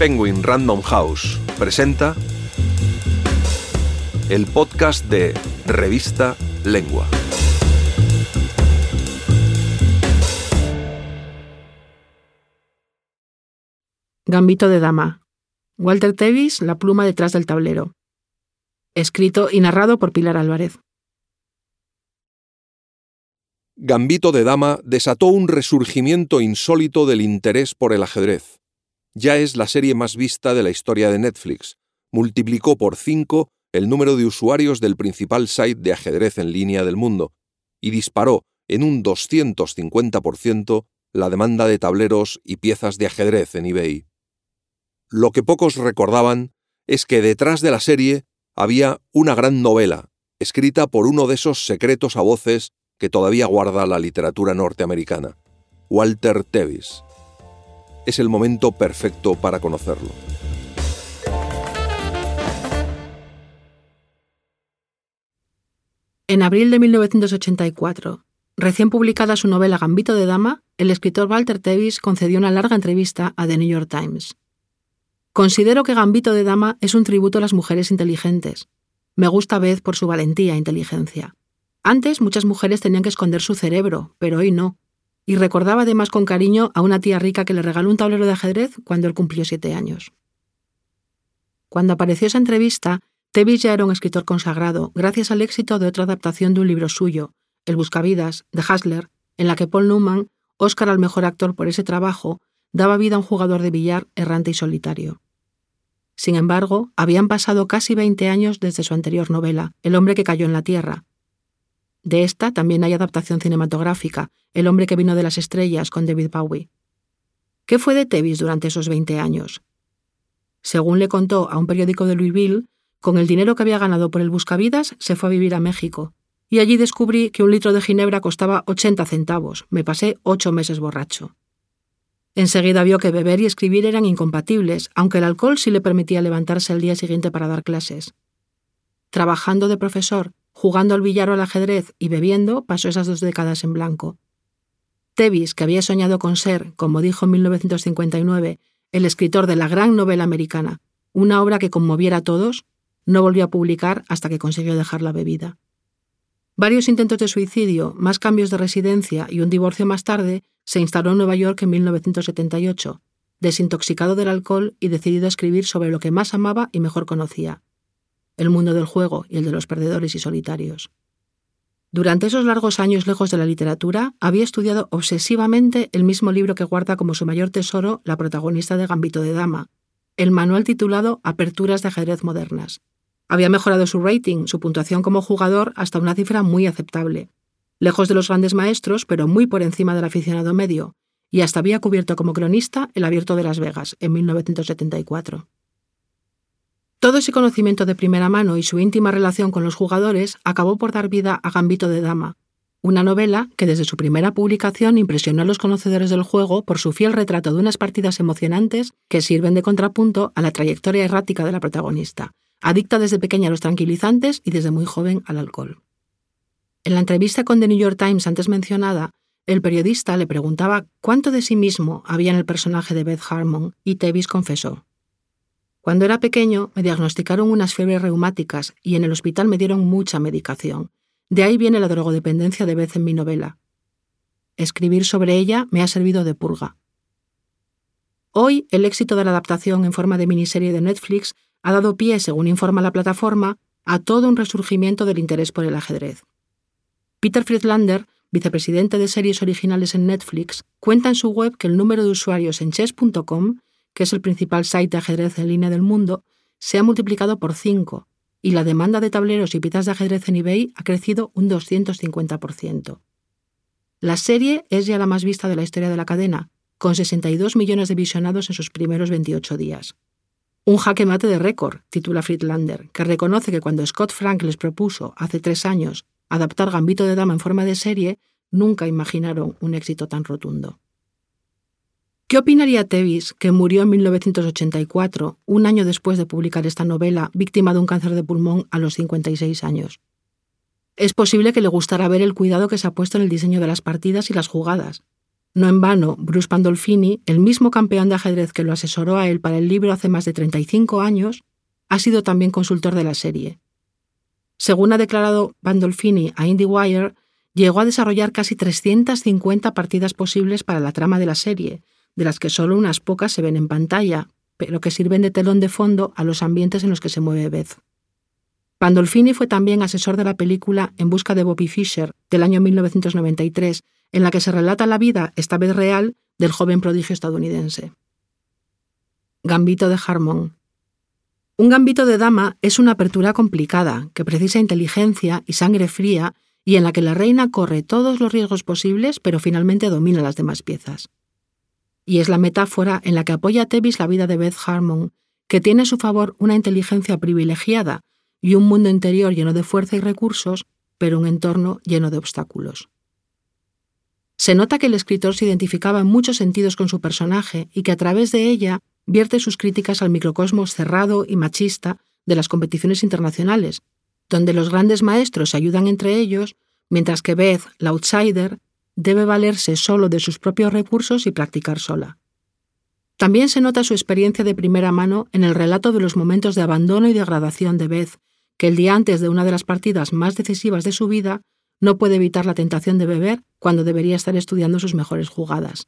Penguin 0.00 0.42
Random 0.42 0.80
House 0.80 1.38
presenta 1.58 2.16
el 4.30 4.46
podcast 4.46 5.04
de 5.04 5.34
Revista 5.66 6.38
Lengua. 6.64 7.06
Gambito 14.24 14.70
de 14.70 14.80
Dama. 14.80 15.20
Walter 15.76 16.14
Tevis, 16.14 16.62
La 16.62 16.78
pluma 16.78 17.04
detrás 17.04 17.32
del 17.32 17.44
tablero. 17.44 17.92
Escrito 18.94 19.50
y 19.52 19.60
narrado 19.60 19.98
por 19.98 20.12
Pilar 20.12 20.38
Álvarez. 20.38 20.78
Gambito 23.76 24.32
de 24.32 24.44
Dama 24.44 24.78
desató 24.82 25.26
un 25.26 25.46
resurgimiento 25.46 26.40
insólito 26.40 27.04
del 27.04 27.20
interés 27.20 27.74
por 27.74 27.92
el 27.92 28.02
ajedrez. 28.02 28.60
Ya 29.14 29.36
es 29.36 29.56
la 29.56 29.66
serie 29.66 29.94
más 29.94 30.16
vista 30.16 30.54
de 30.54 30.62
la 30.62 30.70
historia 30.70 31.10
de 31.10 31.18
Netflix. 31.18 31.76
Multiplicó 32.12 32.76
por 32.76 32.96
cinco 32.96 33.48
el 33.72 33.88
número 33.88 34.16
de 34.16 34.24
usuarios 34.24 34.80
del 34.80 34.96
principal 34.96 35.48
site 35.48 35.80
de 35.80 35.92
ajedrez 35.92 36.38
en 36.38 36.52
línea 36.52 36.84
del 36.84 36.96
mundo 36.96 37.32
y 37.80 37.90
disparó 37.90 38.44
en 38.68 38.84
un 38.84 39.02
250% 39.02 40.86
la 41.12 41.28
demanda 41.28 41.66
de 41.66 41.78
tableros 41.78 42.40
y 42.44 42.56
piezas 42.56 42.98
de 42.98 43.06
ajedrez 43.06 43.54
en 43.56 43.66
eBay. 43.66 44.06
Lo 45.10 45.32
que 45.32 45.42
pocos 45.42 45.76
recordaban 45.76 46.52
es 46.86 47.04
que 47.04 47.20
detrás 47.20 47.60
de 47.60 47.72
la 47.72 47.80
serie 47.80 48.24
había 48.56 49.00
una 49.12 49.34
gran 49.34 49.62
novela, 49.62 50.08
escrita 50.38 50.86
por 50.86 51.06
uno 51.06 51.26
de 51.26 51.34
esos 51.34 51.66
secretos 51.66 52.16
a 52.16 52.20
voces 52.20 52.72
que 52.98 53.10
todavía 53.10 53.46
guarda 53.46 53.86
la 53.86 53.98
literatura 53.98 54.54
norteamericana, 54.54 55.36
Walter 55.88 56.44
Tevis. 56.44 57.02
Es 58.06 58.18
el 58.18 58.28
momento 58.28 58.72
perfecto 58.72 59.34
para 59.34 59.60
conocerlo. 59.60 60.10
En 66.26 66.42
abril 66.42 66.70
de 66.70 66.78
1984, 66.78 68.24
recién 68.56 68.88
publicada 68.88 69.34
su 69.34 69.48
novela 69.48 69.78
Gambito 69.78 70.14
de 70.14 70.26
Dama, 70.26 70.62
el 70.78 70.90
escritor 70.90 71.28
Walter 71.28 71.58
Tevis 71.58 71.98
concedió 71.98 72.38
una 72.38 72.52
larga 72.52 72.76
entrevista 72.76 73.34
a 73.36 73.46
The 73.48 73.58
New 73.58 73.68
York 73.68 73.88
Times. 73.90 74.36
Considero 75.32 75.82
que 75.82 75.94
Gambito 75.94 76.32
de 76.32 76.44
Dama 76.44 76.78
es 76.80 76.94
un 76.94 77.04
tributo 77.04 77.38
a 77.38 77.40
las 77.40 77.52
mujeres 77.52 77.90
inteligentes. 77.90 78.68
Me 79.16 79.28
gusta 79.28 79.58
Beth 79.58 79.82
por 79.82 79.96
su 79.96 80.06
valentía 80.06 80.54
e 80.54 80.58
inteligencia. 80.58 81.34
Antes 81.82 82.20
muchas 82.20 82.44
mujeres 82.44 82.80
tenían 82.80 83.02
que 83.02 83.08
esconder 83.08 83.42
su 83.42 83.54
cerebro, 83.54 84.14
pero 84.18 84.38
hoy 84.38 84.52
no. 84.52 84.78
Y 85.26 85.36
recordaba 85.36 85.82
además 85.82 86.10
con 86.10 86.24
cariño 86.24 86.70
a 86.74 86.80
una 86.80 87.00
tía 87.00 87.18
rica 87.18 87.44
que 87.44 87.54
le 87.54 87.62
regaló 87.62 87.90
un 87.90 87.96
tablero 87.96 88.26
de 88.26 88.32
ajedrez 88.32 88.76
cuando 88.84 89.06
él 89.06 89.14
cumplió 89.14 89.44
siete 89.44 89.74
años. 89.74 90.12
Cuando 91.68 91.92
apareció 91.92 92.26
esa 92.26 92.38
entrevista, 92.38 93.00
Tevis 93.32 93.62
ya 93.62 93.72
era 93.72 93.84
un 93.84 93.92
escritor 93.92 94.24
consagrado, 94.24 94.90
gracias 94.94 95.30
al 95.30 95.40
éxito 95.40 95.78
de 95.78 95.86
otra 95.86 96.02
adaptación 96.02 96.52
de 96.52 96.62
un 96.62 96.66
libro 96.66 96.88
suyo, 96.88 97.32
El 97.64 97.76
Buscavidas, 97.76 98.44
de 98.50 98.64
Hasler, 98.66 99.08
en 99.36 99.46
la 99.46 99.54
que 99.54 99.68
Paul 99.68 99.86
Newman, 99.86 100.28
Oscar 100.56 100.88
al 100.88 100.98
mejor 100.98 101.24
actor 101.24 101.54
por 101.54 101.68
ese 101.68 101.84
trabajo, 101.84 102.40
daba 102.72 102.96
vida 102.96 103.14
a 103.14 103.18
un 103.18 103.24
jugador 103.24 103.62
de 103.62 103.70
billar 103.70 104.08
errante 104.16 104.50
y 104.50 104.54
solitario. 104.54 105.20
Sin 106.16 106.34
embargo, 106.34 106.90
habían 106.96 107.28
pasado 107.28 107.68
casi 107.68 107.94
20 107.94 108.28
años 108.28 108.60
desde 108.60 108.82
su 108.82 108.94
anterior 108.94 109.30
novela, 109.30 109.72
El 109.82 109.94
hombre 109.94 110.14
que 110.14 110.24
cayó 110.24 110.44
en 110.44 110.52
la 110.52 110.62
tierra, 110.62 111.04
de 112.02 112.24
esta 112.24 112.52
también 112.52 112.82
hay 112.84 112.92
adaptación 112.92 113.40
cinematográfica, 113.40 114.30
El 114.54 114.66
hombre 114.66 114.86
que 114.86 114.96
vino 114.96 115.14
de 115.14 115.22
las 115.22 115.38
estrellas, 115.38 115.90
con 115.90 116.06
David 116.06 116.30
Bowie. 116.30 116.68
¿Qué 117.66 117.78
fue 117.78 117.94
de 117.94 118.06
Tevis 118.06 118.38
durante 118.38 118.68
esos 118.68 118.88
20 118.88 119.20
años? 119.20 119.62
Según 120.62 120.98
le 120.98 121.08
contó 121.08 121.50
a 121.50 121.58
un 121.58 121.66
periódico 121.66 122.06
de 122.06 122.16
Louisville, 122.16 122.64
con 123.00 123.16
el 123.16 123.26
dinero 123.26 123.54
que 123.54 123.62
había 123.62 123.78
ganado 123.78 124.10
por 124.10 124.20
el 124.20 124.30
Buscavidas, 124.30 124.96
se 124.98 125.14
fue 125.14 125.28
a 125.28 125.30
vivir 125.30 125.54
a 125.54 125.60
México. 125.60 126.12
Y 126.48 126.58
allí 126.58 126.76
descubrí 126.76 127.30
que 127.30 127.42
un 127.42 127.50
litro 127.50 127.72
de 127.72 127.80
ginebra 127.80 128.20
costaba 128.20 128.64
80 128.66 129.06
centavos. 129.06 129.66
Me 129.70 129.84
pasé 129.84 130.18
ocho 130.22 130.52
meses 130.52 130.80
borracho. 130.80 131.36
Enseguida 132.34 132.82
vio 132.82 132.98
que 132.98 133.10
beber 133.10 133.40
y 133.40 133.46
escribir 133.46 133.86
eran 133.86 134.04
incompatibles, 134.04 134.90
aunque 134.94 135.18
el 135.18 135.24
alcohol 135.24 135.58
sí 135.58 135.70
le 135.70 135.80
permitía 135.80 136.22
levantarse 136.22 136.72
al 136.72 136.80
día 136.80 136.96
siguiente 136.96 137.30
para 137.30 137.46
dar 137.46 137.62
clases. 137.62 138.14
Trabajando 139.10 139.68
de 139.68 139.76
profesor 139.76 140.32
Jugando 140.60 140.94
al 140.94 141.00
billar 141.00 141.30
o 141.30 141.32
al 141.32 141.40
ajedrez 141.40 141.94
y 141.98 142.10
bebiendo, 142.10 142.66
pasó 142.66 142.90
esas 142.90 143.06
dos 143.06 143.20
décadas 143.20 143.64
en 143.64 143.72
blanco. 143.72 144.18
Tevis, 145.14 145.54
que 145.54 145.64
había 145.64 145.80
soñado 145.80 146.18
con 146.18 146.36
ser, 146.36 146.74
como 146.76 147.00
dijo 147.00 147.24
en 147.24 147.30
1959, 147.30 148.60
el 148.92 149.04
escritor 149.06 149.46
de 149.46 149.56
la 149.56 149.68
gran 149.68 149.96
novela 149.96 150.22
americana, 150.22 150.82
una 151.14 151.40
obra 151.42 151.58
que 151.58 151.70
conmoviera 151.70 152.18
a 152.18 152.24
todos, 152.24 152.66
no 153.06 153.22
volvió 153.22 153.44
a 153.44 153.48
publicar 153.48 154.04
hasta 154.06 154.28
que 154.28 154.38
consiguió 154.38 154.76
dejar 154.76 155.00
la 155.00 155.12
bebida. 155.12 155.56
Varios 156.56 156.88
intentos 156.88 157.16
de 157.16 157.28
suicidio, 157.28 157.94
más 157.96 158.18
cambios 158.18 158.50
de 158.50 158.58
residencia 158.58 159.28
y 159.30 159.40
un 159.40 159.48
divorcio 159.48 159.86
más 159.86 160.04
tarde, 160.04 160.44
se 160.64 160.78
instaló 160.78 161.12
en 161.12 161.16
Nueva 161.16 161.36
York 161.36 161.62
en 161.62 161.70
1978, 161.70 163.00
desintoxicado 163.40 164.14
del 164.14 164.28
alcohol 164.28 164.76
y 164.78 164.88
decidido 164.88 165.24
a 165.24 165.28
escribir 165.28 165.64
sobre 165.64 165.88
lo 165.88 166.00
que 166.00 166.10
más 166.10 166.34
amaba 166.34 166.68
y 166.70 166.80
mejor 166.80 167.06
conocía, 167.06 167.62
el 168.36 168.50
mundo 168.50 168.74
del 168.74 168.84
juego 168.84 169.26
y 169.28 169.38
el 169.38 169.44
de 169.44 169.52
los 169.52 169.66
perdedores 169.66 170.14
y 170.14 170.18
solitarios. 170.18 170.90
Durante 171.92 172.28
esos 172.28 172.44
largos 172.44 172.78
años 172.78 173.06
lejos 173.06 173.30
de 173.30 173.38
la 173.38 173.46
literatura, 173.46 174.14
había 174.20 174.44
estudiado 174.44 174.88
obsesivamente 174.92 175.90
el 175.92 176.04
mismo 176.04 176.30
libro 176.30 176.54
que 176.54 176.64
guarda 176.64 176.96
como 176.96 177.14
su 177.14 177.26
mayor 177.26 177.50
tesoro 177.50 178.00
la 178.04 178.16
protagonista 178.16 178.76
de 178.76 178.86
Gambito 178.86 179.22
de 179.22 179.32
Dama, 179.32 179.70
el 180.16 180.30
manual 180.30 180.64
titulado 180.64 181.20
Aperturas 181.24 181.82
de 181.82 181.88
ajedrez 181.88 182.22
modernas. 182.22 182.80
Había 183.28 183.48
mejorado 183.48 183.86
su 183.86 184.00
rating, 184.00 184.46
su 184.46 184.60
puntuación 184.60 185.02
como 185.02 185.20
jugador, 185.20 185.72
hasta 185.74 185.98
una 185.98 186.14
cifra 186.14 186.42
muy 186.42 186.66
aceptable, 186.66 187.30
lejos 187.80 188.06
de 188.06 188.14
los 188.14 188.28
grandes 188.28 188.54
maestros, 188.54 189.04
pero 189.04 189.26
muy 189.26 189.46
por 189.46 189.62
encima 189.62 189.94
del 189.94 190.04
aficionado 190.04 190.54
medio, 190.54 190.94
y 191.30 191.40
hasta 191.40 191.60
había 191.60 191.80
cubierto 191.80 192.14
como 192.14 192.32
cronista 192.32 192.90
el 192.94 193.04
Abierto 193.04 193.34
de 193.34 193.44
Las 193.44 193.58
Vegas 193.58 193.96
en 193.98 194.12
1974. 194.12 195.48
Todo 197.00 197.16
ese 197.16 197.32
conocimiento 197.32 197.86
de 197.86 197.94
primera 197.94 198.28
mano 198.28 198.58
y 198.58 198.62
su 198.62 198.78
íntima 198.78 199.10
relación 199.10 199.50
con 199.50 199.64
los 199.64 199.74
jugadores 199.74 200.36
acabó 200.44 200.76
por 200.76 200.92
dar 200.92 201.08
vida 201.08 201.40
a 201.42 201.50
Gambito 201.50 201.88
de 201.88 202.02
Dama, 202.02 202.36
una 202.82 203.02
novela 203.02 203.48
que 203.56 203.64
desde 203.64 203.86
su 203.86 203.96
primera 203.96 204.32
publicación 204.32 204.98
impresionó 204.98 205.40
a 205.40 205.44
los 205.46 205.56
conocedores 205.56 206.10
del 206.10 206.22
juego 206.22 206.62
por 206.62 206.78
su 206.78 206.92
fiel 206.92 207.14
retrato 207.14 207.54
de 207.54 207.60
unas 207.60 207.78
partidas 207.78 208.20
emocionantes 208.20 208.92
que 209.08 209.22
sirven 209.22 209.54
de 209.54 209.62
contrapunto 209.62 210.30
a 210.34 210.42
la 210.42 210.50
trayectoria 210.50 211.02
errática 211.02 211.42
de 211.46 211.52
la 211.52 211.60
protagonista, 211.60 212.32
adicta 212.60 212.98
desde 212.98 213.18
pequeña 213.18 213.48
a 213.48 213.50
los 213.50 213.60
tranquilizantes 213.60 214.42
y 214.44 214.50
desde 214.50 214.70
muy 214.70 214.84
joven 214.84 215.22
al 215.24 215.38
alcohol. 215.38 215.80
En 216.84 216.92
la 216.92 217.00
entrevista 217.00 217.44
con 217.44 217.60
The 217.60 217.68
New 217.68 217.78
York 217.78 217.96
Times 217.98 218.26
antes 218.26 218.46
mencionada, 218.50 219.08
el 219.46 219.62
periodista 219.62 220.18
le 220.18 220.26
preguntaba 220.26 220.84
cuánto 221.00 221.30
de 221.30 221.40
sí 221.40 221.56
mismo 221.56 222.02
había 222.06 222.30
en 222.30 222.36
el 222.36 222.44
personaje 222.44 222.94
de 222.94 223.04
Beth 223.04 223.22
Harmon 223.30 223.74
y 223.84 223.94
Tevis 223.94 224.28
confesó. 224.28 224.84
Cuando 225.80 226.04
era 226.04 226.20
pequeño 226.20 226.70
me 226.74 226.82
diagnosticaron 226.82 227.50
unas 227.50 227.74
fiebres 227.74 228.02
reumáticas 228.02 228.74
y 228.82 228.96
en 228.96 229.04
el 229.04 229.12
hospital 229.12 229.48
me 229.48 229.58
dieron 229.58 229.80
mucha 229.86 230.18
medicación. 230.18 230.90
De 231.30 231.42
ahí 231.42 231.56
viene 231.56 231.80
la 231.80 231.88
drogodependencia 231.88 232.66
de 232.66 232.74
vez 232.74 232.96
en 232.96 233.04
mi 233.04 233.14
novela. 233.14 233.58
Escribir 234.56 235.04
sobre 235.04 235.36
ella 235.36 235.66
me 235.70 235.82
ha 235.82 235.86
servido 235.86 236.24
de 236.24 236.34
purga. 236.34 236.76
Hoy, 238.32 238.66
el 238.70 238.84
éxito 238.84 239.16
de 239.16 239.24
la 239.24 239.30
adaptación 239.30 239.84
en 239.84 239.92
forma 239.92 240.18
de 240.18 240.26
miniserie 240.26 240.72
de 240.72 240.80
Netflix 240.80 241.34
ha 241.62 241.72
dado 241.72 241.96
pie, 241.96 242.20
según 242.20 242.46
informa 242.46 242.82
la 242.82 242.92
plataforma, 242.92 243.58
a 243.84 243.98
todo 243.98 244.28
un 244.28 244.36
resurgimiento 244.36 245.04
del 245.04 245.18
interés 245.18 245.50
por 245.50 245.64
el 245.64 245.74
ajedrez. 245.74 246.22
Peter 247.20 247.44
Friedlander, 247.44 248.06
vicepresidente 248.30 248.98
de 248.98 249.08
series 249.08 249.42
originales 249.42 249.94
en 249.94 250.06
Netflix, 250.06 250.64
cuenta 250.78 251.08
en 251.08 251.14
su 251.14 251.30
web 251.30 251.56
que 251.56 251.66
el 251.66 251.76
número 251.76 252.04
de 252.04 252.10
usuarios 252.10 252.60
en 252.60 252.70
chess.com 252.70 253.58
que 254.00 254.04
es 254.04 254.14
el 254.14 254.22
principal 254.22 254.64
site 254.64 254.88
de 254.88 254.96
ajedrez 254.96 255.38
en 255.38 255.48
línea 255.48 255.68
del 255.68 255.82
mundo, 255.82 256.24
se 256.58 256.78
ha 256.78 256.82
multiplicado 256.82 257.38
por 257.38 257.52
5 257.52 258.08
y 258.40 258.52
la 258.52 258.64
demanda 258.64 258.98
de 258.98 259.10
tableros 259.10 259.54
y 259.54 259.60
piezas 259.60 259.84
de 259.84 259.92
ajedrez 259.92 260.26
en 260.30 260.36
eBay 260.36 260.72
ha 260.74 260.84
crecido 260.84 261.30
un 261.34 261.50
250%. 261.50 262.98
La 264.00 264.16
serie 264.16 264.64
es 264.70 264.86
ya 264.86 264.96
la 264.96 265.04
más 265.04 265.22
vista 265.22 265.50
de 265.50 265.56
la 265.56 265.62
historia 265.62 265.90
de 265.90 265.98
la 265.98 266.06
cadena, 266.06 266.48
con 266.78 266.94
62 266.94 267.56
millones 267.56 267.90
de 267.90 267.94
visionados 267.94 268.48
en 268.48 268.54
sus 268.54 268.70
primeros 268.70 269.10
28 269.10 269.58
días. 269.58 269.96
Un 270.64 270.78
jaque 270.78 271.04
mate 271.04 271.26
de 271.26 271.38
récord, 271.38 271.80
titula 271.90 272.22
Friedlander, 272.22 272.88
que 272.94 273.04
reconoce 273.04 273.50
que 273.50 273.60
cuando 273.60 273.84
Scott 273.84 274.12
Frank 274.12 274.42
les 274.44 274.56
propuso, 274.56 275.12
hace 275.18 275.40
tres 275.40 275.66
años, 275.66 276.06
adaptar 276.30 276.70
Gambito 276.70 277.04
de 277.04 277.16
Dama 277.16 277.34
en 277.34 277.40
forma 277.40 277.66
de 277.66 277.74
serie, 277.74 278.18
nunca 278.50 278.86
imaginaron 278.86 279.58
un 279.60 279.74
éxito 279.74 280.08
tan 280.08 280.24
rotundo. 280.24 280.78
¿Qué 282.30 282.38
opinaría 282.38 282.86
Tevis, 282.86 283.34
que 283.36 283.50
murió 283.50 283.82
en 283.82 283.88
1984, 283.88 285.40
un 285.46 285.66
año 285.66 285.84
después 285.84 286.16
de 286.16 286.26
publicar 286.26 286.64
esta 286.64 286.84
novela, 286.84 287.28
víctima 287.34 287.72
de 287.72 287.80
un 287.80 287.86
cáncer 287.86 288.14
de 288.14 288.22
pulmón 288.22 288.68
a 288.70 288.78
los 288.78 288.94
56 288.94 289.64
años? 289.64 289.98
Es 290.94 291.12
posible 291.12 291.52
que 291.52 291.60
le 291.60 291.66
gustara 291.66 292.06
ver 292.06 292.22
el 292.22 292.34
cuidado 292.34 292.68
que 292.68 292.78
se 292.78 292.86
ha 292.86 292.92
puesto 292.92 293.18
en 293.18 293.24
el 293.24 293.28
diseño 293.28 293.58
de 293.58 293.66
las 293.66 293.80
partidas 293.80 294.30
y 294.30 294.34
las 294.34 294.46
jugadas. 294.46 295.02
No 295.54 295.68
en 295.68 295.80
vano, 295.80 296.14
Bruce 296.20 296.46
Pandolfini, 296.46 297.20
el 297.26 297.40
mismo 297.40 297.72
campeón 297.72 298.08
de 298.10 298.14
ajedrez 298.14 298.52
que 298.52 298.62
lo 298.62 298.72
asesoró 298.72 299.16
a 299.16 299.26
él 299.26 299.40
para 299.40 299.58
el 299.58 299.66
libro 299.66 299.90
hace 299.90 300.08
más 300.08 300.24
de 300.24 300.32
35 300.32 301.00
años, 301.00 301.42
ha 301.88 301.98
sido 301.98 302.22
también 302.22 302.52
consultor 302.52 302.94
de 302.94 303.02
la 303.02 303.14
serie. 303.14 303.58
Según 304.56 304.92
ha 304.92 304.98
declarado 304.98 305.56
Pandolfini 305.64 306.32
a 306.36 306.46
IndieWire, 306.46 307.14
llegó 307.54 307.80
a 307.80 307.84
desarrollar 307.84 308.30
casi 308.30 308.54
350 308.54 309.74
partidas 309.74 310.14
posibles 310.14 310.62
para 310.62 310.78
la 310.78 310.92
trama 310.92 311.18
de 311.18 311.26
la 311.26 311.34
serie, 311.34 311.82
de 312.16 312.24
las 312.24 312.38
que 312.38 312.50
solo 312.50 312.76
unas 312.76 313.00
pocas 313.00 313.32
se 313.32 313.42
ven 313.42 313.56
en 313.56 313.68
pantalla, 313.68 314.28
pero 314.56 314.80
que 314.80 314.90
sirven 314.90 315.22
de 315.22 315.30
telón 315.30 315.60
de 315.60 315.68
fondo 315.68 316.12
a 316.16 316.24
los 316.24 316.42
ambientes 316.42 316.84
en 316.84 316.90
los 316.90 317.00
que 317.00 317.08
se 317.08 317.20
mueve 317.20 317.48
Beth. 317.48 317.78
Pandolfini 318.78 319.34
fue 319.34 319.46
también 319.46 319.82
asesor 319.82 320.16
de 320.16 320.24
la 320.24 320.34
película 320.34 320.92
En 320.96 321.10
busca 321.10 321.34
de 321.34 321.44
Bobby 321.44 321.68
Fischer 321.68 322.12
del 322.30 322.42
año 322.42 322.60
1993, 322.60 323.82
en 324.12 324.22
la 324.22 324.30
que 324.30 324.40
se 324.40 324.52
relata 324.52 324.86
la 324.86 324.98
vida, 324.98 325.32
esta 325.36 325.58
vez 325.58 325.76
real, 325.76 326.16
del 326.38 326.52
joven 326.52 326.80
prodigio 326.80 327.12
estadounidense. 327.12 327.92
Gambito 329.44 329.88
de 329.88 329.98
Harmon. 330.06 330.54
Un 331.56 331.68
gambito 331.68 332.06
de 332.06 332.16
dama 332.16 332.56
es 332.62 332.78
una 332.78 332.92
apertura 332.92 333.34
complicada, 333.34 334.08
que 334.14 334.24
precisa 334.24 334.58
inteligencia 334.58 335.42
y 335.46 335.52
sangre 335.52 335.88
fría 335.88 336.34
y 336.64 336.76
en 336.76 336.84
la 336.84 336.92
que 336.92 337.02
la 337.02 337.12
reina 337.12 337.50
corre 337.50 337.82
todos 337.82 338.18
los 338.20 338.32
riesgos 338.32 338.62
posibles, 338.62 339.20
pero 339.20 339.40
finalmente 339.40 339.90
domina 339.90 340.22
las 340.22 340.36
demás 340.36 340.62
piezas. 340.62 341.10
Y 342.06 342.18
es 342.18 342.28
la 342.28 342.38
metáfora 342.38 343.00
en 343.04 343.14
la 343.14 343.24
que 343.24 343.32
apoya 343.32 343.66
Tevis 343.66 343.98
la 343.98 344.06
vida 344.06 344.26
de 344.26 344.36
Beth 344.36 344.56
Harmon, 344.66 345.12
que 345.48 345.60
tiene 345.60 345.82
a 345.82 345.86
su 345.86 345.96
favor 345.96 346.36
una 346.38 346.54
inteligencia 346.54 347.18
privilegiada 347.18 348.00
y 348.40 348.54
un 348.54 348.66
mundo 348.68 348.88
interior 348.88 349.34
lleno 349.34 349.52
de 349.52 349.62
fuerza 349.62 349.96
y 349.96 350.00
recursos, 350.00 350.64
pero 350.98 351.18
un 351.18 351.26
entorno 351.26 351.80
lleno 351.84 352.10
de 352.10 352.18
obstáculos. 352.18 352.88
Se 354.36 354.54
nota 354.54 354.78
que 354.78 354.86
el 354.86 354.94
escritor 354.94 355.34
se 355.34 355.44
identificaba 355.44 356.00
en 356.00 356.06
muchos 356.06 356.38
sentidos 356.38 356.76
con 356.76 356.88
su 356.88 357.00
personaje 357.00 357.68
y 357.74 357.82
que 357.82 357.92
a 357.92 357.96
través 357.96 358.32
de 358.32 358.48
ella 358.48 358.80
vierte 359.06 359.40
sus 359.40 359.56
críticas 359.56 360.02
al 360.02 360.10
microcosmos 360.10 360.74
cerrado 360.74 361.26
y 361.28 361.36
machista 361.36 361.98
de 362.24 362.36
las 362.36 362.48
competiciones 362.48 363.02
internacionales, 363.02 363.82
donde 364.30 364.54
los 364.54 364.70
grandes 364.70 365.02
maestros 365.02 365.50
se 365.50 365.56
ayudan 365.56 365.88
entre 365.88 366.16
ellos, 366.16 366.56
mientras 366.88 367.20
que 367.20 367.34
Beth, 367.34 367.62
la 367.78 367.90
outsider, 367.90 368.58
debe 369.02 369.24
valerse 369.24 369.76
solo 369.76 370.08
de 370.08 370.20
sus 370.20 370.38
propios 370.38 370.72
recursos 370.72 371.26
y 371.26 371.30
practicar 371.30 371.78
sola. 371.78 372.18
También 373.16 373.48
se 373.48 373.60
nota 373.60 373.84
su 373.84 373.94
experiencia 373.94 374.44
de 374.44 374.54
primera 374.54 374.92
mano 374.92 375.26
en 375.32 375.44
el 375.44 375.54
relato 375.54 375.92
de 375.92 376.00
los 376.00 376.16
momentos 376.16 376.54
de 376.54 376.62
abandono 376.62 377.08
y 377.08 377.12
degradación 377.12 377.78
de 377.78 377.88
Beth, 377.88 378.18
que 378.56 378.68
el 378.68 378.76
día 378.76 378.94
antes 378.94 379.20
de 379.20 379.28
una 379.28 379.44
de 379.44 379.50
las 379.50 379.64
partidas 379.64 380.12
más 380.12 380.36
decisivas 380.36 380.84
de 380.84 380.92
su 380.92 381.08
vida 381.08 381.42
no 381.80 381.96
puede 381.96 382.16
evitar 382.16 382.46
la 382.46 382.54
tentación 382.54 382.98
de 382.98 383.06
beber 383.06 383.42
cuando 383.58 383.84
debería 383.84 384.16
estar 384.16 384.36
estudiando 384.36 384.78
sus 384.78 384.94
mejores 384.94 385.28
jugadas. 385.28 385.86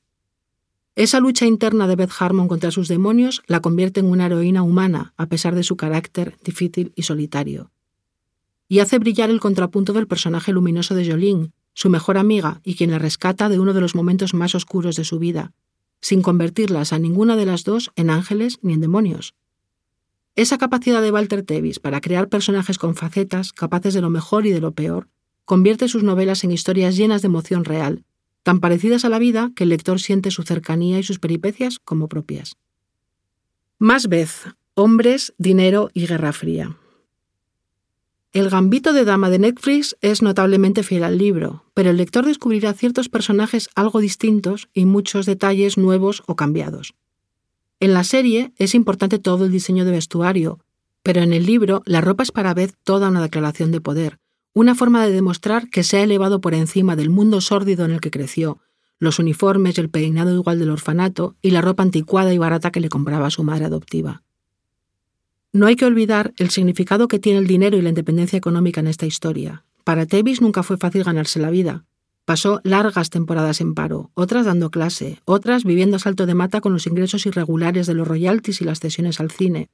Esa 0.95 1.21
lucha 1.21 1.47
interna 1.47 1.87
de 1.87 1.97
Beth 1.97 2.13
Harmon 2.19 2.49
contra 2.49 2.71
sus 2.71 2.89
demonios 2.89 3.43
la 3.47 3.61
convierte 3.61 4.01
en 4.01 4.07
una 4.07 4.27
heroína 4.27 4.63
humana, 4.63 5.15
a 5.17 5.27
pesar 5.27 5.55
de 5.55 5.63
su 5.63 5.77
carácter 5.77 6.37
difícil 6.45 6.93
y 6.97 7.03
solitario 7.03 7.71
y 8.73 8.79
hace 8.79 8.99
brillar 8.99 9.29
el 9.29 9.39
contrapunto 9.39 9.93
del 9.93 10.07
personaje 10.07 10.51
luminoso 10.51 10.95
de 10.95 11.05
Jolene, 11.05 11.53
su 11.75 11.91
mejor 11.91 12.19
amiga 12.19 12.61
y 12.65 12.75
quien 12.75 12.91
la 12.91 12.99
rescata 12.99 13.49
de 13.49 13.59
uno 13.59 13.73
de 13.73 13.81
los 13.81 13.95
momentos 13.95 14.35
más 14.35 14.55
oscuros 14.55 14.97
de 14.97 15.05
su 15.05 15.19
vida, 15.19 15.53
sin 16.01 16.23
convertirlas 16.23 16.93
a 16.93 16.99
ninguna 16.99 17.37
de 17.37 17.47
las 17.47 17.65
dos 17.65 17.91
en 17.97 18.11
ángeles 18.11 18.59
ni 18.63 18.75
en 18.75 18.81
demonios. 18.81 19.35
Esa 20.35 20.59
capacidad 20.59 21.03
de 21.03 21.13
Walter 21.13 21.43
Tevis 21.43 21.79
para 21.79 22.01
crear 22.01 22.29
personajes 22.29 22.79
con 22.79 22.95
facetas, 22.95 23.53
capaces 23.53 23.95
de 23.95 24.01
lo 24.01 24.11
mejor 24.11 24.47
y 24.47 24.51
de 24.51 24.61
lo 24.61 24.73
peor, 24.73 25.09
convierte 25.45 25.89
sus 25.89 26.03
novelas 26.03 26.45
en 26.45 26.53
historias 26.53 26.97
llenas 26.97 27.23
de 27.23 27.27
emoción 27.27 27.65
real, 27.65 28.05
tan 28.43 28.61
parecidas 28.61 29.05
a 29.05 29.09
la 29.09 29.19
vida 29.19 29.53
que 29.55 29.65
el 29.65 29.71
lector 29.71 30.01
siente 30.01 30.31
su 30.31 30.43
cercanía 30.43 30.99
y 30.99 31.03
sus 31.03 31.19
peripecias 31.19 31.79
como 31.79 32.09
propias. 32.09 32.57
Más 33.79 34.09
vez, 34.09 34.47
hombres, 34.75 35.35
dinero 35.39 35.91
y 35.93 36.07
guerra 36.07 36.33
fría. 36.33 36.77
El 38.33 38.49
gambito 38.49 38.95
de 38.95 39.05
dama 39.05 39.29
de 39.29 39.39
Netflix 39.39 39.95
es 40.01 40.23
notablemente 40.23 40.83
fiel 40.83 41.05
al 41.05 41.19
libro, 41.19 41.65
pero 41.75 41.91
el 41.91 41.99
lector 41.99 42.25
descubrirá 42.25 42.73
ciertos 42.73 43.11
personajes 43.11 43.69
algo 43.75 44.01
distintos 44.01 44.71
y 44.73 44.87
muchos 44.87 45.27
detalles 45.27 45.77
nuevos 45.77 46.23
o 46.27 46.35
cambiados. 46.35 46.95
En 47.79 47.93
la 47.93 48.05
serie 48.05 48.55
es 48.57 48.75
importante 48.75 49.19
todo 49.19 49.45
el 49.45 49.53
diseño 49.53 49.85
de 49.85 49.91
vestuario, 49.91 50.61
pero 51.03 51.21
en 51.21 51.35
el 51.35 51.45
libro 51.45 51.83
la 51.85 52.01
ropa 52.01 52.23
es 52.23 52.33
para 52.33 52.55
Beth 52.55 52.75
toda 52.85 53.11
una 53.11 53.21
declaración 53.21 53.71
de 53.71 53.83
poder, 53.83 54.19
una 54.55 54.75
forma 54.75 55.05
de 55.05 55.13
demostrar 55.13 55.69
que 55.69 55.83
se 55.83 55.99
ha 55.99 56.03
elevado 56.03 56.41
por 56.41 56.55
encima 56.55 56.97
del 56.97 57.11
mundo 57.11 57.43
sórdido 57.43 57.85
en 57.85 57.91
el 57.91 58.01
que 58.01 58.11
creció, 58.11 58.61
los 58.99 59.19
uniformes 59.19 59.77
y 59.77 59.83
el 59.83 59.91
peinado 59.91 60.35
igual 60.35 60.59
del 60.59 60.71
orfanato 60.71 61.37
y 61.43 61.51
la 61.51 61.61
ropa 61.61 61.83
anticuada 61.83 62.33
y 62.33 62.39
barata 62.39 62.71
que 62.71 62.81
le 62.81 62.89
compraba 62.89 63.29
su 63.29 63.43
madre 63.43 63.67
adoptiva. 63.67 64.23
No 65.55 65.67
hay 65.67 65.77
que 65.77 65.85
olvidar 65.85 66.33
el 66.39 66.49
significado 66.49 67.09
que 67.09 67.19
tiene 67.19 67.39
el 67.39 67.47
dinero 67.47 67.77
y 67.77 67.83
la 67.83 67.91
independencia 67.91 68.39
económica 68.39 68.81
en 68.81 68.87
esta 68.87 69.05
historia. 69.05 69.65
Para 69.85 70.07
Tevis 70.07 70.41
nunca 70.41 70.63
fue 70.63 70.79
fácil 70.79 71.05
ganarse 71.05 71.41
la 71.41 71.51
vida. 71.51 71.85
Pasó 72.25 72.61
largas 72.65 73.11
temporadas 73.11 73.61
en 73.61 73.75
paro, 73.75 74.11
otras 74.15 74.47
dando 74.47 74.71
clase, 74.71 75.21
otras 75.27 75.65
viviendo 75.65 75.97
a 75.97 76.01
salto 76.01 76.25
de 76.25 76.35
mata 76.35 76.63
con 76.63 76.73
los 76.73 76.87
ingresos 76.87 77.27
irregulares 77.27 77.87
de 77.87 77.93
los 77.93 78.09
royalties 78.09 78.63
y 78.63 78.65
las 78.65 78.81
cesiones 78.81 79.21
al 79.21 79.31
cine. 79.31 79.69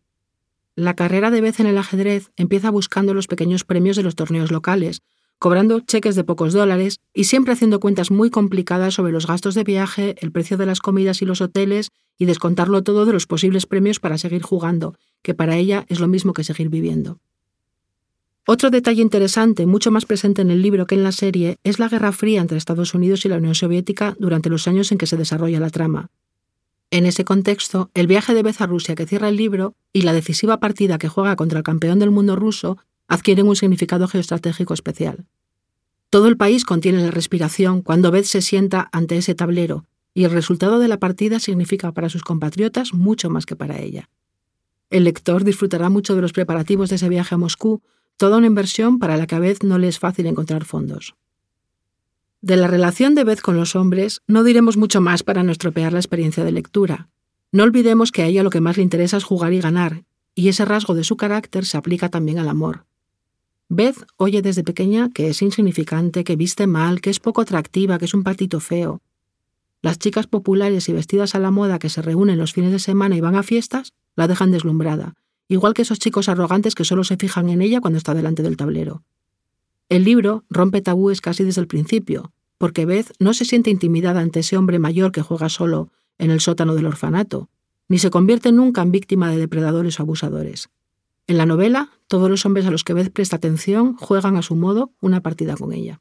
La 0.75 0.95
carrera 0.95 1.31
de 1.31 1.43
vez 1.43 1.61
en 1.61 1.67
el 1.67 1.79
ajedrez 1.79 2.33
empieza 2.37 2.71
buscando 2.71 3.15
los 3.15 3.29
pequeños 3.29 3.65
premios 3.65 3.97
de 3.97 4.03
los 4.03 4.17
torneos 4.17 4.51
locales, 4.51 5.03
cobrando 5.38 5.81
cheques 5.81 6.17
de 6.17 6.25
pocos 6.25 6.52
dólares 6.52 7.00
y 7.14 7.25
siempre 7.25 7.52
haciendo 7.52 7.81
cuentas 7.81 8.11
muy 8.11 8.31
complicadas 8.31 8.94
sobre 8.94 9.12
los 9.12 9.26
gastos 9.26 9.55
de 9.55 9.64
viaje, 9.64 10.17
el 10.19 10.32
precio 10.32 10.56
de 10.56 10.67
las 10.67 10.81
comidas 10.81 11.23
y 11.23 11.25
los 11.25 11.40
hoteles 11.40 11.90
y 12.19 12.25
descontarlo 12.25 12.82
todo 12.82 13.06
de 13.06 13.12
los 13.12 13.26
posibles 13.26 13.67
premios 13.67 14.00
para 14.00 14.19
seguir 14.19 14.43
jugando, 14.43 14.96
que 15.23 15.35
para 15.35 15.56
ella 15.56 15.87
es 15.88 16.00
lo 16.00 16.08
mismo 16.08 16.32
que 16.32 16.44
seguir 16.44 16.69
viviendo. 16.69 17.20
Otro 18.46 18.70
detalle 18.70 19.02
interesante, 19.02 19.67
mucho 19.67 19.90
más 19.90 20.06
presente 20.06 20.40
en 20.40 20.50
el 20.50 20.62
libro 20.62 20.87
que 20.87 20.94
en 20.94 21.05
la 21.05 21.12
serie, 21.12 21.58
es 21.64 21.79
la 21.79 21.88
Guerra 21.88 22.12
Fría 22.12 22.40
entre 22.40 22.56
Estados 22.56 22.94
Unidos 22.94 23.25
y 23.25 23.29
la 23.29 23.37
Unión 23.37 23.55
Soviética 23.55 24.17
durante 24.19 24.49
los 24.49 24.67
años 24.67 24.90
en 24.90 24.96
que 24.96 25.06
se 25.06 25.19
desarrolla 25.19 25.61
la 25.61 25.70
trama. 25.70 26.08
En 26.90 27.05
ese 27.05 27.26
contexto, 27.26 27.90
el 27.93 28.06
viaje 28.06 28.32
de 28.32 28.43
Beth 28.43 28.62
a 28.62 28.67
Rusia 28.67 28.94
que 28.94 29.06
cierra 29.06 29.29
el 29.29 29.37
libro 29.37 29.75
y 29.93 30.02
la 30.02 30.14
decisiva 30.14 30.58
partida 30.58 30.96
que 30.96 31.11
juega 31.11 31.37
contra 31.37 31.58
el 31.58 31.62
campeón 31.62 31.99
del 31.99 32.11
mundo 32.11 32.37
ruso 32.37 32.79
adquieren 33.09 33.49
un 33.49 33.57
significado 33.57 34.07
geoestratégico 34.07 34.75
especial. 34.75 35.27
Todo 36.11 36.29
el 36.29 36.37
país 36.37 36.65
contiene 36.65 37.03
la 37.03 37.11
respiración 37.11 37.83
cuando 37.83 38.11
Beth 38.11 38.25
se 38.25 38.41
sienta 38.41 38.89
ante 38.93 39.17
ese 39.17 39.35
tablero, 39.35 39.85
y 40.15 40.25
el 40.25 40.31
resultado 40.31 40.79
de 40.79 40.89
la 40.89 40.99
partida 40.99 41.39
significa 41.39 41.93
para 41.93 42.09
sus 42.09 42.23
compatriotas 42.23 42.95
mucho 42.95 43.31
más 43.31 43.47
que 43.47 43.57
para 43.57 43.81
ella. 43.81 44.09
El 44.91 45.05
lector 45.05 45.45
disfrutará 45.45 45.91
mucho 45.91 46.15
de 46.15 46.23
los 46.23 46.33
preparativos 46.33 46.88
de 46.88 46.97
ese 46.97 47.09
viaje 47.09 47.35
a 47.35 47.38
Moscú, 47.38 47.83
toda 48.17 48.38
una 48.38 48.47
inversión 48.47 48.99
para 48.99 49.17
la 49.17 49.27
que 49.27 49.35
a 49.35 49.38
Beth 49.38 49.62
no 49.62 49.79
le 49.79 49.88
es 49.88 49.99
fácil 49.99 50.27
encontrar 50.27 50.65
fondos. 50.65 51.15
De 52.41 52.57
la 52.57 52.69
relación 52.69 53.15
de 53.15 53.25
Beth 53.25 53.41
con 53.41 53.57
los 53.57 53.77
hombres 53.77 54.23
no 54.27 54.45
diremos 54.45 54.77
mucho 54.77 55.00
más 55.00 55.23
para 55.23 55.43
no 55.43 55.53
estropear 55.53 55.93
la 55.93 55.99
experiencia 55.99 56.45
de 56.45 56.53
lectura. 56.53 57.09
No 57.53 57.65
olvidemos 57.65 58.12
que 58.12 58.23
a 58.23 58.27
ella 58.27 58.43
lo 58.43 58.50
que 58.50 58.61
más 58.61 58.77
le 58.77 58.83
interesa 58.83 59.17
es 59.17 59.25
jugar 59.25 59.53
y 59.53 59.61
ganar, 59.61 60.05
y 60.35 60.49
ese 60.49 60.65
rasgo 60.65 60.95
de 60.95 61.05
su 61.05 61.17
carácter 61.17 61.65
se 61.65 61.77
aplica 61.77 62.09
también 62.09 62.38
al 62.38 62.49
amor. 62.49 62.88
Beth 63.71 64.07
oye 64.17 64.41
desde 64.41 64.65
pequeña 64.65 65.11
que 65.13 65.29
es 65.29 65.43
insignificante, 65.43 66.25
que 66.25 66.37
viste 66.37 66.67
mal, 66.67 67.03
que 67.03 67.11
es 67.11 67.21
poco 67.21 67.43
atractiva, 67.43 67.99
que 67.99 68.07
es 68.07 68.15
un 68.15 68.25
patito 68.25 68.61
feo. 68.61 69.03
Las 69.83 69.99
chicas 69.99 70.27
populares 70.27 70.89
y 70.89 70.93
vestidas 70.93 71.35
a 71.35 71.39
la 71.39 71.51
moda 71.51 71.79
que 71.79 71.91
se 71.91 72.01
reúnen 72.01 72.39
los 72.39 72.55
fines 72.55 72.73
de 72.73 72.79
semana 72.79 73.17
y 73.17 73.21
van 73.21 73.37
a 73.37 73.43
fiestas 73.43 73.93
la 74.17 74.27
dejan 74.27 74.51
deslumbrada, 74.51 75.15
igual 75.49 75.75
que 75.75 75.83
esos 75.83 75.99
chicos 75.99 76.29
arrogantes 76.29 76.75
que 76.75 76.85
solo 76.85 77.05
se 77.05 77.17
fijan 77.17 77.51
en 77.51 77.61
ella 77.61 77.81
cuando 77.81 77.99
está 77.99 78.15
delante 78.15 78.43
del 78.43 78.57
tablero. 78.57 79.03
El 79.91 80.05
libro 80.05 80.45
rompe 80.49 80.81
tabúes 80.81 81.21
casi 81.21 81.45
desde 81.45 81.61
el 81.61 81.67
principio, 81.67 82.33
porque 82.57 82.87
Beth 82.87 83.13
no 83.19 83.35
se 83.35 83.45
siente 83.45 83.71
intimidada 83.71 84.21
ante 84.21 84.41
ese 84.41 84.57
hombre 84.57 84.79
mayor 84.79 85.13
que 85.13 85.23
juega 85.23 85.49
solo 85.51 85.91
en 86.17 86.31
el 86.31 86.41
sótano 86.41 86.75
del 86.75 86.87
orfanato, 86.87 87.49
ni 87.87 87.99
se 87.99 88.11
convierte 88.11 88.51
nunca 88.51 88.83
en 88.83 88.93
víctima 88.93 89.31
de 89.31 89.39
depredadores 89.39 90.01
o 90.01 90.03
abusadores. 90.03 90.69
En 91.28 91.37
la 91.37 91.44
novela, 91.44 91.90
todos 92.06 92.30
los 92.30 92.47
hombres 92.47 92.64
a 92.64 92.70
los 92.70 92.85
que 92.85 92.94
Beth 92.94 93.12
presta 93.12 93.37
atención 93.37 93.94
juegan 93.97 94.38
a 94.38 94.42
su 94.42 94.56
modo 94.56 94.92
una 95.02 95.20
partida 95.20 95.58
con 95.58 95.75
ella. 95.75 96.00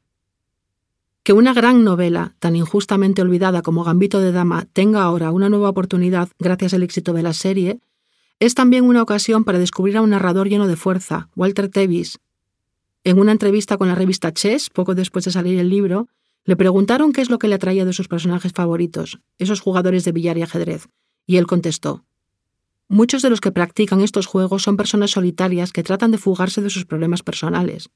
Que 1.22 1.34
una 1.34 1.52
gran 1.52 1.84
novela, 1.84 2.34
tan 2.38 2.56
injustamente 2.56 3.20
olvidada 3.20 3.60
como 3.60 3.84
Gambito 3.84 4.20
de 4.20 4.32
Dama, 4.32 4.66
tenga 4.72 5.02
ahora 5.02 5.30
una 5.30 5.50
nueva 5.50 5.68
oportunidad 5.68 6.30
gracias 6.38 6.72
al 6.72 6.82
éxito 6.82 7.12
de 7.12 7.22
la 7.22 7.34
serie, 7.34 7.78
es 8.40 8.54
también 8.54 8.84
una 8.84 9.02
ocasión 9.02 9.44
para 9.44 9.58
descubrir 9.58 9.98
a 9.98 10.00
un 10.00 10.10
narrador 10.10 10.48
lleno 10.48 10.66
de 10.66 10.76
fuerza, 10.76 11.28
Walter 11.36 11.68
Tevis. 11.68 12.18
En 13.04 13.18
una 13.18 13.32
entrevista 13.32 13.76
con 13.76 13.88
la 13.88 13.94
revista 13.94 14.32
Chess, 14.32 14.70
poco 14.70 14.94
después 14.94 15.26
de 15.26 15.32
salir 15.32 15.58
el 15.58 15.68
libro, 15.68 16.08
le 16.44 16.56
preguntaron 16.56 17.12
qué 17.12 17.20
es 17.20 17.28
lo 17.28 17.38
que 17.38 17.48
le 17.48 17.56
atraía 17.56 17.84
de 17.84 17.92
sus 17.92 18.08
personajes 18.08 18.52
favoritos, 18.52 19.20
esos 19.36 19.60
jugadores 19.60 20.06
de 20.06 20.12
billar 20.12 20.38
y 20.38 20.42
ajedrez, 20.42 20.88
y 21.26 21.36
él 21.36 21.46
contestó, 21.46 22.06
Muchos 22.88 23.20
de 23.20 23.28
los 23.28 23.40
que 23.40 23.52
practican 23.52 24.00
estos 24.00 24.26
juegos 24.26 24.62
son 24.62 24.78
personas 24.78 25.10
solitarias 25.10 25.72
que 25.72 25.82
tratan 25.82 26.10
de 26.10 26.18
fugarse 26.18 26.62
de 26.62 26.70
sus 26.70 26.86
problemas 26.86 27.22
personales. 27.22 27.90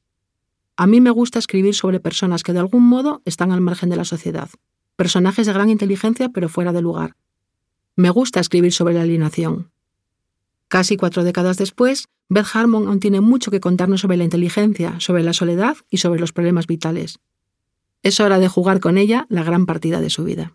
A 0.76 0.86
mí 0.86 1.00
me 1.00 1.10
gusta 1.10 1.38
escribir 1.38 1.74
sobre 1.74 1.98
personas 1.98 2.42
que 2.42 2.52
de 2.52 2.58
algún 2.58 2.84
modo 2.84 3.22
están 3.24 3.52
al 3.52 3.60
margen 3.60 3.88
de 3.88 3.96
la 3.96 4.04
sociedad. 4.04 4.50
personajes 4.96 5.46
de 5.46 5.52
gran 5.52 5.70
inteligencia 5.70 6.28
pero 6.28 6.48
fuera 6.48 6.72
de 6.72 6.82
lugar. 6.82 7.16
Me 7.96 8.10
gusta 8.10 8.40
escribir 8.40 8.72
sobre 8.72 8.94
la 8.94 9.02
alienación. 9.02 9.70
Casi 10.68 10.96
cuatro 10.96 11.24
décadas 11.24 11.56
después, 11.56 12.08
Beth 12.28 12.46
Harmon 12.52 12.86
aún 12.86 13.00
tiene 13.00 13.20
mucho 13.20 13.50
que 13.50 13.60
contarnos 13.60 14.02
sobre 14.02 14.16
la 14.16 14.24
inteligencia, 14.24 15.00
sobre 15.00 15.22
la 15.22 15.32
soledad 15.32 15.76
y 15.90 15.98
sobre 15.98 16.20
los 16.20 16.32
problemas 16.32 16.66
vitales. 16.66 17.18
Es 18.02 18.20
hora 18.20 18.38
de 18.38 18.48
jugar 18.48 18.80
con 18.80 18.96
ella 18.96 19.26
la 19.28 19.42
gran 19.42 19.66
partida 19.66 20.00
de 20.00 20.10
su 20.10 20.24
vida. 20.24 20.54